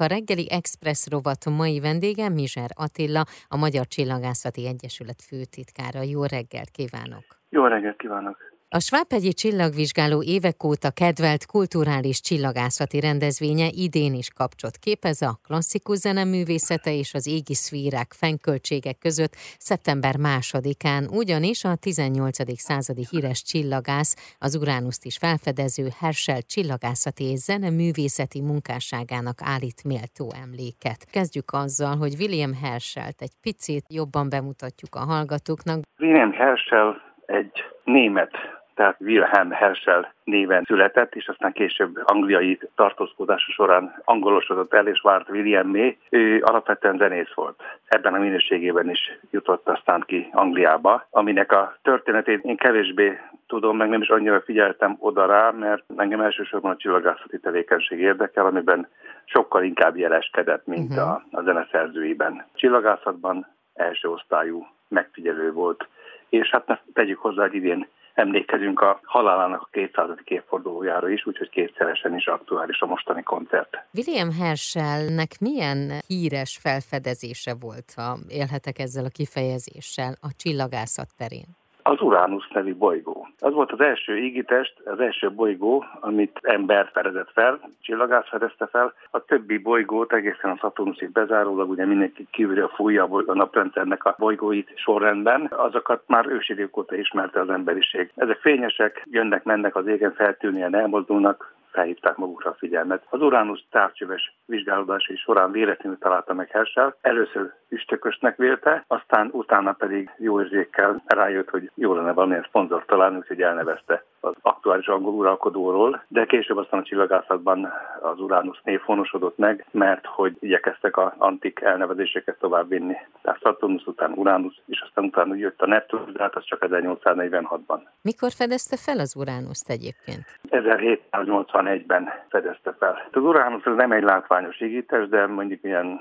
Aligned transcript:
A 0.00 0.06
reggeli 0.06 0.46
Express 0.50 1.08
rovat 1.10 1.44
mai 1.44 1.80
vendége 1.80 2.28
Mizser 2.28 2.70
Attila, 2.74 3.24
a 3.48 3.56
Magyar 3.56 3.86
Csillagászati 3.86 4.66
Egyesület 4.66 5.22
főtitkára. 5.22 6.02
Jó 6.02 6.24
reggelt 6.24 6.70
kívánok! 6.70 7.24
Jó 7.48 7.66
reggelt 7.66 7.96
kívánok! 7.96 8.36
A 8.70 8.80
Svábhegyi 8.80 9.32
Csillagvizsgáló 9.32 10.22
évek 10.22 10.64
óta 10.64 10.90
kedvelt 10.90 11.46
kulturális 11.46 12.20
csillagászati 12.20 13.00
rendezvénye 13.00 13.68
idén 13.84 14.14
is 14.14 14.28
kapcsot 14.36 14.76
képez 14.76 15.22
a 15.22 15.38
klasszikus 15.46 15.98
zeneművészete 15.98 16.92
és 17.02 17.14
az 17.14 17.26
égi 17.26 17.54
szférák 17.54 18.10
fennköltségek 18.20 18.98
között 18.98 19.34
szeptember 19.68 20.16
másodikán, 20.16 21.02
ugyanis 21.20 21.64
a 21.64 21.76
18. 21.76 22.58
századi 22.68 23.04
híres 23.10 23.42
csillagász, 23.42 24.36
az 24.38 24.56
Uránuszt 24.62 25.04
is 25.04 25.16
felfedező 25.16 25.86
Herschel 26.00 26.42
csillagászati 26.42 27.24
és 27.24 27.38
zeneművészeti 27.38 28.40
munkásságának 28.40 29.38
állít 29.54 29.80
méltó 29.84 30.26
emléket. 30.44 31.00
Kezdjük 31.16 31.50
azzal, 31.52 31.96
hogy 31.96 32.14
William 32.20 32.54
Herschelt 32.62 33.18
egy 33.26 33.36
picit 33.42 33.84
jobban 33.98 34.26
bemutatjuk 34.28 34.94
a 34.94 35.04
hallgatóknak. 35.12 35.78
William 35.98 36.32
Herschel 36.32 36.88
egy 37.26 37.52
német 37.84 38.57
tehát 38.78 39.00
Wilhelm 39.00 39.50
Herschel 39.50 40.12
néven 40.24 40.64
született, 40.64 41.14
és 41.14 41.28
aztán 41.28 41.52
később 41.52 42.02
angliai 42.04 42.58
tartózkodása 42.74 43.52
során 43.52 44.02
angolosodott 44.04 44.74
el, 44.74 44.86
és 44.86 45.00
várt 45.00 45.28
May. 45.64 45.98
Ő 46.10 46.42
alapvetően 46.42 46.96
zenész 46.96 47.32
volt. 47.34 47.62
Ebben 47.86 48.14
a 48.14 48.18
minőségében 48.18 48.90
is 48.90 49.18
jutott 49.30 49.68
aztán 49.68 50.02
ki 50.06 50.28
Angliába, 50.32 51.06
aminek 51.10 51.52
a 51.52 51.76
történetét 51.82 52.44
én 52.44 52.56
kevésbé 52.56 53.18
tudom, 53.46 53.76
meg 53.76 53.88
nem 53.88 54.02
is 54.02 54.08
annyira 54.08 54.40
figyeltem 54.40 54.96
oda 54.98 55.26
rá, 55.26 55.50
mert 55.50 55.84
engem 55.96 56.20
elsősorban 56.20 56.70
a 56.70 56.76
csillagászati 56.76 57.38
tevékenység 57.38 57.98
érdekel, 57.98 58.46
amiben 58.46 58.88
sokkal 59.24 59.62
inkább 59.62 59.96
jeleskedett, 59.96 60.66
mint 60.66 60.90
uh-huh. 60.90 61.08
a, 61.08 61.22
a 61.30 61.42
zeneszerzőiben. 61.42 62.44
Csillagászatban 62.54 63.46
első 63.74 64.08
osztályú 64.08 64.66
megfigyelő 64.88 65.52
volt, 65.52 65.88
és 66.28 66.50
hát 66.50 66.66
ne 66.66 66.78
tegyük 66.92 67.18
hozzá, 67.18 67.42
hogy 67.42 67.54
idén 67.54 67.86
emlékezünk 68.18 68.80
a 68.80 69.00
halálának 69.02 69.60
a 69.62 69.68
200. 69.70 70.08
évfordulójára 70.24 71.08
is, 71.08 71.26
úgyhogy 71.26 71.50
kétszeresen 71.50 72.14
is 72.14 72.26
aktuális 72.26 72.80
a 72.80 72.86
mostani 72.86 73.22
koncert. 73.22 73.84
William 73.94 74.32
Herschelnek 74.32 75.30
milyen 75.40 75.92
híres 76.06 76.58
felfedezése 76.62 77.54
volt, 77.60 77.92
ha 77.96 78.18
élhetek 78.28 78.78
ezzel 78.78 79.04
a 79.04 79.08
kifejezéssel 79.08 80.14
a 80.20 80.28
csillagászat 80.36 81.08
terén? 81.16 81.56
Az 81.88 82.00
Uranus 82.00 82.48
nevű 82.48 82.74
bolygó. 82.74 83.28
Az 83.38 83.52
volt 83.52 83.72
az 83.72 83.80
első 83.80 84.16
égitest, 84.16 84.74
az 84.84 85.00
első 85.00 85.30
bolygó, 85.30 85.84
amit 86.00 86.38
ember 86.42 86.90
fedezett 86.92 87.30
fel, 87.32 87.60
csillagász 87.80 88.28
fedezte 88.28 88.66
fel. 88.66 88.92
A 89.10 89.24
többi 89.24 89.58
bolygót 89.58 90.12
egészen 90.12 90.50
a 90.50 90.56
Saturnusig 90.56 91.10
bezárólag, 91.10 91.70
ugye 91.70 91.84
mindenki 91.84 92.26
kívülről 92.30 92.70
fújja 92.74 93.04
a 93.26 93.34
naprendszernek 93.34 94.04
a 94.04 94.14
bolygóit 94.18 94.72
sorrendben, 94.74 95.50
azokat 95.56 96.02
már 96.06 96.26
ősidők 96.26 96.76
óta 96.76 96.96
ismerte 96.96 97.40
az 97.40 97.50
emberiség. 97.50 98.10
Ezek 98.14 98.38
fényesek, 98.38 99.06
jönnek, 99.10 99.44
mennek 99.44 99.76
az 99.76 99.86
égen 99.86 100.12
feltűnően, 100.12 100.74
elmozdulnak, 100.74 101.56
felhívták 101.78 102.16
magukra 102.16 102.50
a 102.50 102.56
figyelmet. 102.58 103.06
Az 103.10 103.20
Uranus 103.20 103.66
távcsöves 103.70 104.36
vizsgálódásai 104.46 105.16
során 105.16 105.50
véletlenül 105.50 105.98
találta 105.98 106.34
meg 106.34 106.50
Herschel. 106.50 106.96
Először 107.00 107.52
üstökösnek 107.68 108.36
vélte, 108.36 108.84
aztán 108.86 109.28
utána 109.32 109.72
pedig 109.72 110.10
jó 110.18 110.40
érzékkel 110.40 111.02
rájött, 111.06 111.50
hogy 111.50 111.70
jó 111.74 111.94
lenne 111.94 112.12
valamilyen 112.12 112.46
szponzor 112.48 112.84
találni, 112.84 113.16
úgyhogy 113.16 113.42
elnevezte 113.42 114.04
az 114.20 114.34
aktuális 114.42 114.86
angol 114.86 115.12
uralkodóról, 115.12 116.04
de 116.08 116.24
később 116.24 116.56
aztán 116.56 116.80
a 116.80 116.84
csillagászatban 116.84 117.72
az 118.00 118.20
Uranus 118.20 118.60
név 118.64 118.80
honosodott 118.80 119.38
meg, 119.38 119.66
mert 119.70 120.06
hogy 120.06 120.36
igyekeztek 120.40 120.96
a 120.96 121.14
antik 121.18 121.60
elnevezéseket 121.60 122.38
továbbvinni. 122.38 122.96
Tehát 123.22 123.40
Saturnus 123.40 123.86
után 123.86 124.12
Uranus, 124.12 124.60
és 124.66 124.80
aztán 124.80 125.04
utána 125.04 125.34
jött 125.34 125.60
a 125.60 125.66
Neptunus, 125.66 126.12
de 126.12 126.22
hát 126.22 126.36
az 126.36 126.44
csak 126.44 126.66
1846-ban. 126.68 127.80
Mikor 128.02 128.30
fedezte 128.32 128.76
fel 128.76 128.98
az 128.98 129.16
Uránuszt 129.16 129.70
egyébként? 129.70 130.24
1781-ben 130.50 132.08
fedezte 132.28 132.74
fel. 132.78 133.08
Az 133.12 133.22
Uranus 133.22 133.64
az 133.64 133.76
nem 133.76 133.92
egy 133.92 134.02
látványos 134.02 134.60
égítés, 134.60 135.08
de 135.08 135.26
mondjuk 135.26 135.64
ilyen 135.64 136.00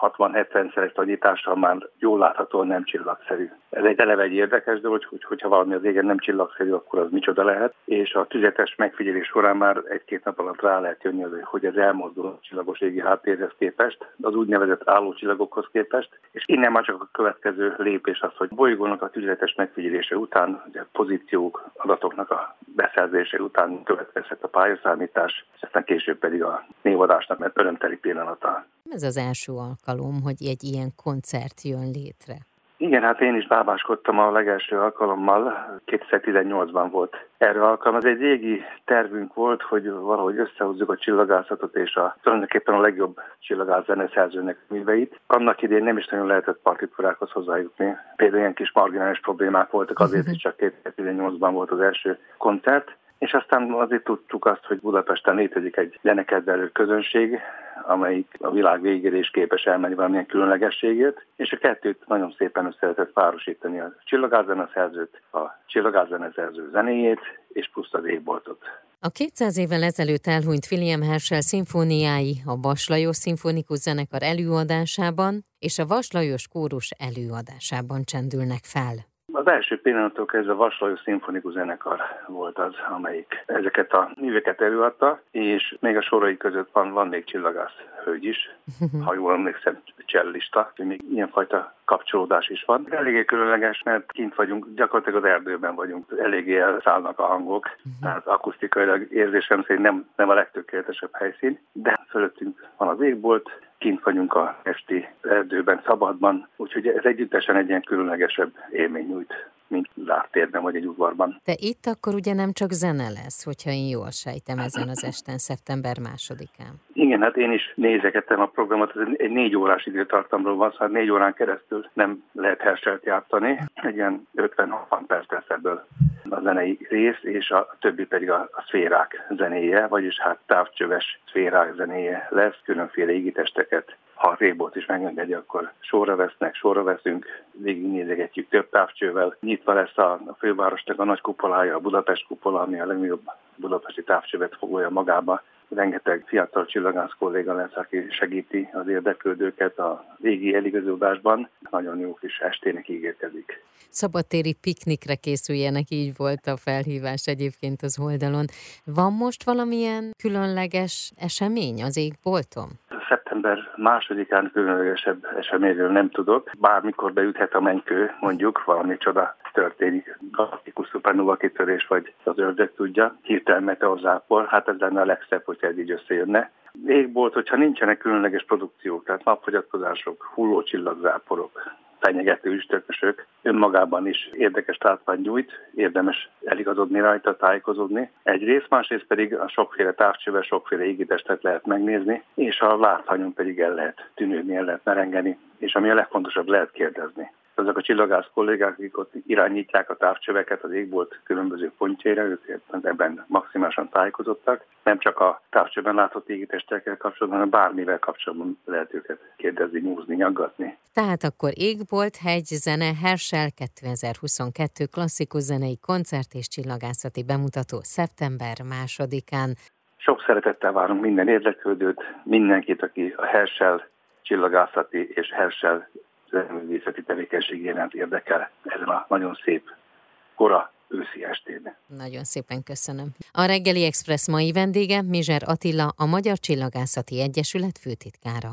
60-70 0.00 0.74
szeres 0.74 0.92
nagyítással 0.92 1.56
már 1.56 1.76
jól 1.98 2.18
láthatóan 2.18 2.66
nem 2.66 2.84
csillagszerű. 2.84 3.50
Ez 3.70 3.84
egy 3.84 3.98
eleve 3.98 4.22
egy 4.22 4.32
érdekes 4.32 4.80
dolog, 4.80 5.04
hogy 5.04 5.24
hogyha 5.24 5.48
valami 5.48 5.74
az 5.74 5.84
égen 5.84 6.04
nem 6.04 6.18
csillagszerű, 6.18 6.72
akkor 6.72 6.98
az 6.98 7.10
micsoda 7.10 7.44
lehet, 7.44 7.74
és 7.84 8.14
a 8.14 8.26
tüzetes 8.26 8.74
megfigyelés 8.76 9.26
során 9.26 9.56
már 9.56 9.82
egy-két 9.88 10.24
nap 10.24 10.38
alatt 10.38 10.60
rá 10.60 10.80
lehet 10.80 11.02
jönni, 11.02 11.24
hogy 11.42 11.64
ez 11.64 11.74
elmozdul 11.74 12.26
a 12.26 12.38
csillagos 12.40 12.80
égi 12.80 13.00
háttérhez 13.00 13.50
képest, 13.58 14.06
az 14.22 14.34
úgynevezett 14.34 14.88
állócsillagokhoz 14.88 15.66
képest, 15.72 16.20
és 16.30 16.44
innen 16.46 16.72
már 16.72 16.84
csak 16.84 17.02
a 17.02 17.08
következő 17.12 17.74
lépés 17.78 18.20
az, 18.20 18.32
hogy 18.36 18.48
bolygónak 18.48 19.02
a 19.02 19.10
tüzetes 19.10 19.54
megfigyelése 19.54 20.16
után, 20.16 20.62
ugye 20.68 20.84
pozíciók, 20.92 21.70
adatoknak 21.76 22.30
a 22.30 22.56
beszerzése 22.76 23.38
után 23.38 23.82
következhet 23.82 24.42
a 24.42 24.48
pályaszámítás, 24.48 25.44
és 25.54 25.62
aztán 25.62 25.84
később 25.84 26.18
pedig 26.18 26.42
a 26.42 26.64
névadásnak 26.82 27.38
mert 27.38 27.58
örömteli 27.58 27.96
pillanata. 27.96 28.64
Ez 28.94 29.02
az 29.02 29.16
első 29.16 29.52
alkalom, 29.52 30.20
hogy 30.22 30.36
egy 30.46 30.62
ilyen 30.62 30.90
koncert 31.04 31.62
jön 31.62 31.90
létre. 31.90 32.36
Igen, 32.76 33.02
hát 33.02 33.20
én 33.20 33.34
is 33.34 33.46
bábáskodtam 33.46 34.18
a 34.18 34.30
legelső 34.30 34.78
alkalommal, 34.78 35.70
2018-ban 35.86 36.88
volt 36.90 37.16
erre 37.38 37.66
alkalom. 37.66 37.96
Ez 37.98 38.04
egy 38.04 38.18
régi 38.18 38.62
tervünk 38.84 39.34
volt, 39.34 39.62
hogy 39.62 39.90
valahogy 39.90 40.38
összehozzuk 40.38 40.90
a 40.90 40.96
csillagászatot 40.96 41.76
és 41.76 41.94
a 41.96 42.16
tulajdonképpen 42.22 42.74
a 42.74 42.80
legjobb 42.80 43.20
csillagász 43.38 43.84
zeneszerzőnek 43.84 44.58
műveit. 44.68 45.20
Annak 45.26 45.62
idén 45.62 45.82
nem 45.82 45.96
is 45.96 46.06
nagyon 46.06 46.26
lehetett 46.26 46.58
partitúrákhoz 46.62 47.30
hozzájutni. 47.30 47.96
Például 48.16 48.40
ilyen 48.40 48.54
kis 48.54 48.72
marginális 48.72 49.20
problémák 49.20 49.70
voltak, 49.70 49.98
azért 49.98 50.28
is 50.28 50.36
csak 50.36 50.54
2018-ban 50.58 51.50
volt 51.52 51.70
az 51.70 51.80
első 51.80 52.18
koncert. 52.38 52.96
És 53.18 53.32
aztán 53.32 53.72
azért 53.72 54.04
tudtuk 54.04 54.44
azt, 54.44 54.64
hogy 54.64 54.80
Budapesten 54.80 55.34
létezik 55.34 55.76
egy 55.76 55.98
zenekedvelő 56.02 56.68
közönség, 56.68 57.40
amelyik 57.86 58.36
a 58.38 58.50
világ 58.50 58.80
végére 58.80 59.16
is 59.16 59.30
képes 59.30 59.64
elmenni 59.64 59.94
valamilyen 59.94 60.26
különlegességét, 60.26 61.26
és 61.36 61.52
a 61.52 61.56
kettőt 61.56 62.06
nagyon 62.06 62.34
szépen 62.38 62.66
össze 62.66 62.78
lehetett 62.80 63.12
párosítani 63.12 63.80
a 63.80 63.94
szerzőt, 64.74 65.22
a 65.32 65.58
szerző 66.34 66.68
zenéjét, 66.72 67.20
és 67.48 67.70
plusz 67.72 67.92
az 67.94 68.04
égboltot. 68.04 68.58
A 69.00 69.08
200 69.08 69.58
évvel 69.58 69.82
ezelőtt 69.82 70.26
elhunyt 70.26 70.66
William 70.70 71.02
Herschel 71.02 71.40
szimfóniái 71.40 72.42
a 72.46 72.56
Vaslajos 72.60 73.16
Szimfonikus 73.16 73.78
Zenekar 73.78 74.22
előadásában 74.22 75.44
és 75.58 75.78
a 75.78 75.86
Vaslajos 75.86 76.48
Kórus 76.48 76.90
előadásában 76.98 78.02
csendülnek 78.04 78.64
fel. 78.64 79.11
Az 79.44 79.48
első 79.48 79.80
pillanatok 79.80 80.26
kezdve 80.26 80.52
Vaslajos 80.52 81.00
Szimfonikus 81.00 81.52
Zenekar 81.52 82.00
volt 82.26 82.58
az, 82.58 82.74
amelyik 82.94 83.44
ezeket 83.46 83.92
a 83.92 84.10
műveket 84.20 84.60
előadta, 84.60 85.20
és 85.30 85.76
még 85.80 85.96
a 85.96 86.02
sorai 86.02 86.36
között 86.36 86.68
van, 86.72 86.92
van 86.92 87.08
még 87.08 87.24
csillagász 87.24 87.72
hölgy 88.04 88.24
is, 88.24 88.50
ha 89.04 89.14
jól 89.14 89.32
emlékszem, 89.32 89.82
csellista, 90.12 90.72
hogy 90.76 90.86
még 90.86 91.00
ilyenfajta 91.10 91.74
kapcsolódás 91.84 92.48
is 92.48 92.64
van. 92.66 92.86
Eléggé 92.90 93.24
különleges, 93.24 93.82
mert 93.84 94.12
kint 94.12 94.34
vagyunk, 94.34 94.66
gyakorlatilag 94.74 95.24
az 95.24 95.30
erdőben 95.30 95.74
vagyunk, 95.74 96.14
eléggé 96.18 96.58
elszállnak 96.58 97.18
a 97.18 97.26
hangok, 97.26 97.64
uh-huh. 97.76 97.92
tehát 98.02 98.26
akusztikailag 98.26 99.12
érzésem 99.12 99.62
szerint 99.66 99.84
nem, 99.84 100.08
nem 100.16 100.28
a 100.28 100.34
legtökéletesebb 100.34 101.10
helyszín, 101.12 101.58
de 101.72 102.06
fölöttünk 102.08 102.68
van 102.76 102.88
az 102.88 103.00
égbolt, 103.00 103.50
kint 103.78 104.02
vagyunk 104.02 104.34
a 104.34 104.60
esti 104.62 105.08
erdőben, 105.22 105.82
szabadban, 105.86 106.48
úgyhogy 106.56 106.86
ez 106.86 107.04
együttesen 107.04 107.56
egy 107.56 107.68
ilyen 107.68 107.82
különlegesebb 107.82 108.52
élmény 108.70 109.06
nyújt 109.06 109.50
mint 109.72 109.88
láttérben 109.94 110.62
vagy 110.62 110.76
egy 110.76 110.86
udvarban. 110.86 111.40
De 111.44 111.54
itt 111.56 111.86
akkor 111.86 112.14
ugye 112.14 112.34
nem 112.34 112.52
csak 112.52 112.70
zene 112.70 113.08
lesz, 113.08 113.44
hogyha 113.44 113.70
én 113.70 113.88
jól 113.88 114.10
sejtem 114.10 114.58
ezen 114.58 114.88
az 114.88 115.04
esten, 115.04 115.38
szeptember 115.38 115.98
másodikán. 115.98 116.72
Igen, 117.12 117.24
hát 117.24 117.36
én 117.36 117.52
is 117.52 117.72
nézegettem 117.74 118.40
a 118.40 118.46
programot, 118.46 118.96
ez 118.96 119.06
egy 119.16 119.30
négy 119.30 119.56
órás 119.56 119.86
időtartamról 119.86 120.56
van, 120.56 120.70
szóval 120.70 120.88
négy 120.88 121.10
órán 121.10 121.34
keresztül 121.34 121.86
nem 121.92 122.24
lehet 122.32 122.60
herselt 122.60 123.04
játszani. 123.04 123.58
Egy 123.74 123.94
ilyen 123.94 124.28
50-60 124.36 125.00
perc 125.06 125.30
lesz 125.30 125.48
ebből 125.48 125.86
a 126.30 126.40
zenei 126.40 126.86
rész, 126.88 127.18
és 127.22 127.50
a 127.50 127.76
többi 127.80 128.06
pedig 128.06 128.30
a, 128.30 128.48
a 128.52 128.64
szférák 128.66 129.26
zenéje, 129.36 129.86
vagyis 129.86 130.20
hát 130.20 130.38
távcsöves 130.46 131.20
szférák 131.28 131.74
zenéje 131.74 132.26
lesz, 132.30 132.58
különféle 132.64 133.12
égitesteket 133.12 133.96
ha 134.14 134.28
a 134.28 134.36
régbolt 134.38 134.76
is 134.76 134.86
megengedi, 134.86 135.32
akkor 135.32 135.72
sorra 135.78 136.16
vesznek, 136.16 136.54
sorra 136.54 136.82
veszünk, 136.82 137.26
végignézegetjük 137.52 138.48
több 138.48 138.68
távcsővel. 138.70 139.36
Nyitva 139.40 139.72
lesz 139.72 139.98
a, 139.98 140.20
fővárosnak 140.38 140.98
a 140.98 141.04
nagy 141.04 141.20
kupolája, 141.20 141.76
a 141.76 141.80
Budapest 141.80 142.26
kupola, 142.26 142.60
ami 142.60 142.80
a 142.80 142.86
legnagyobb 142.86 143.22
budapesti 143.56 144.02
távcsövet 144.02 144.56
foglalja 144.58 144.90
magába. 144.90 145.42
Rengeteg 145.74 146.24
fiatal 146.26 146.66
csillagász 146.66 147.12
kolléga 147.18 147.54
lesz, 147.54 147.74
aki 147.76 148.06
segíti 148.10 148.68
az 148.72 148.88
érdeklődőket 148.88 149.78
a 149.78 150.16
régi 150.22 150.54
eligazódásban. 150.54 151.48
Nagyon 151.70 151.98
jó 151.98 152.14
kis 152.14 152.38
estének 152.38 152.88
ígérkezik. 152.88 153.62
Szabadtéri 153.88 154.52
piknikre 154.60 155.14
készüljenek, 155.14 155.90
így 155.90 156.16
volt 156.16 156.46
a 156.46 156.56
felhívás 156.56 157.26
egyébként 157.26 157.82
az 157.82 157.98
oldalon. 157.98 158.44
Van 158.84 159.12
most 159.12 159.44
valamilyen 159.44 160.10
különleges 160.18 161.12
esemény 161.16 161.82
az 161.82 161.96
égbolton? 161.96 162.68
Szeptember 163.32 163.70
másodikán 163.76 164.50
különlegesebb 164.52 165.26
eseményről 165.38 165.90
nem 165.90 166.10
tudok. 166.10 166.50
Bármikor 166.58 167.12
beüthet 167.12 167.54
a 167.54 167.60
mennykő, 167.60 168.14
mondjuk 168.20 168.64
valami 168.64 168.96
csoda 168.96 169.36
történik. 169.52 170.18
Galaktikus 170.30 170.88
szupernova 170.88 171.36
kitörés, 171.36 171.86
vagy 171.86 172.14
az 172.24 172.38
ördög 172.38 172.72
tudja. 172.74 173.16
Hirtelen 173.22 173.62
meteorzápor, 173.62 174.46
hát 174.46 174.68
ez 174.68 174.78
lenne 174.78 175.00
a 175.00 175.04
legszebb, 175.04 175.44
hogyha 175.44 175.66
ez 175.66 175.78
így 175.78 175.90
összejönne. 175.90 176.50
Égbolt, 176.86 177.32
hogyha 177.32 177.56
nincsenek 177.56 177.98
különleges 177.98 178.44
produkciók, 178.44 179.04
tehát 179.04 179.24
napfogyatkozások, 179.24 180.30
hulló 180.34 180.62
csillagzáporok, 180.62 181.72
fenyegető 182.02 182.50
üstökösök 182.50 183.26
önmagában 183.42 184.06
is 184.06 184.30
érdekes 184.32 184.78
látvány 184.80 185.20
nyújt, 185.20 185.52
érdemes 185.74 186.28
eligazodni 186.44 187.00
rajta, 187.00 187.36
tájékozódni. 187.36 188.10
Egyrészt, 188.22 188.68
másrészt 188.68 189.06
pedig 189.06 189.34
a 189.34 189.48
sokféle 189.48 189.92
távcsővel 189.92 190.42
sokféle 190.42 190.84
égitestet 190.84 191.42
lehet 191.42 191.66
megnézni, 191.66 192.22
és 192.34 192.60
a 192.60 192.76
látványon 192.76 193.32
pedig 193.32 193.60
el 193.60 193.74
lehet 193.74 194.10
tűnődni, 194.14 194.56
el 194.56 194.64
lehet 194.64 194.84
merengeni, 194.84 195.38
és 195.58 195.74
ami 195.74 195.90
a 195.90 195.94
legfontosabb, 195.94 196.48
lehet 196.48 196.70
kérdezni 196.70 197.30
azok 197.54 197.76
a 197.76 197.82
csillagász 197.82 198.26
kollégák, 198.34 198.72
akik 198.72 198.98
ott 198.98 199.12
irányítják 199.26 199.90
a 199.90 199.96
távcsöveket 199.96 200.62
az 200.62 200.72
égbolt 200.72 201.20
különböző 201.24 201.72
pontjaira, 201.78 202.22
ők 202.22 202.60
ebben 202.82 203.24
maximálisan 203.26 203.88
tájékozottak. 203.88 204.64
Nem 204.82 204.98
csak 204.98 205.18
a 205.20 205.42
távcsőben 205.50 205.94
látott 205.94 206.28
égitestekkel 206.28 206.96
kapcsolatban, 206.96 207.38
hanem 207.38 207.60
bármivel 207.60 207.98
kapcsolatban 207.98 208.58
lehet 208.64 208.94
őket 208.94 209.18
kérdezni, 209.36 209.80
nyúzni, 209.80 210.14
nyaggatni. 210.14 210.78
Tehát 210.94 211.22
akkor 211.22 211.50
égbolt, 211.54 212.16
hegy, 212.16 212.44
zene, 212.44 212.90
Herschel 213.02 213.50
2022 213.50 214.84
klasszikus 214.92 215.42
zenei 215.42 215.78
koncert 215.78 216.32
és 216.32 216.48
csillagászati 216.48 217.24
bemutató 217.24 217.78
szeptember 217.82 218.56
másodikán. 218.68 219.54
Sok 219.96 220.22
szeretettel 220.26 220.72
várunk 220.72 221.00
minden 221.00 221.28
érdeklődőt, 221.28 222.00
mindenkit, 222.24 222.82
aki 222.82 223.14
a 223.16 223.24
Herschel 223.24 223.90
csillagászati 224.22 225.10
és 225.14 225.28
Herschel 225.32 225.88
művészeti 226.32 227.02
tevékenység 227.02 227.64
iránt 227.64 227.94
érdekel 227.94 228.50
ezen 228.64 228.88
a 228.88 229.06
nagyon 229.08 229.38
szép 229.44 229.70
kora 230.34 230.72
őszi 230.88 231.24
estén. 231.24 231.76
Nagyon 231.86 232.24
szépen 232.24 232.62
köszönöm. 232.62 233.08
A 233.32 233.44
reggeli 233.44 233.84
Express 233.84 234.28
mai 234.28 234.52
vendége 234.52 235.02
Mizser 235.02 235.42
Attila, 235.46 235.92
a 235.96 236.06
Magyar 236.06 236.38
Csillagászati 236.38 237.20
Egyesület 237.20 237.78
főtitkára. 237.78 238.52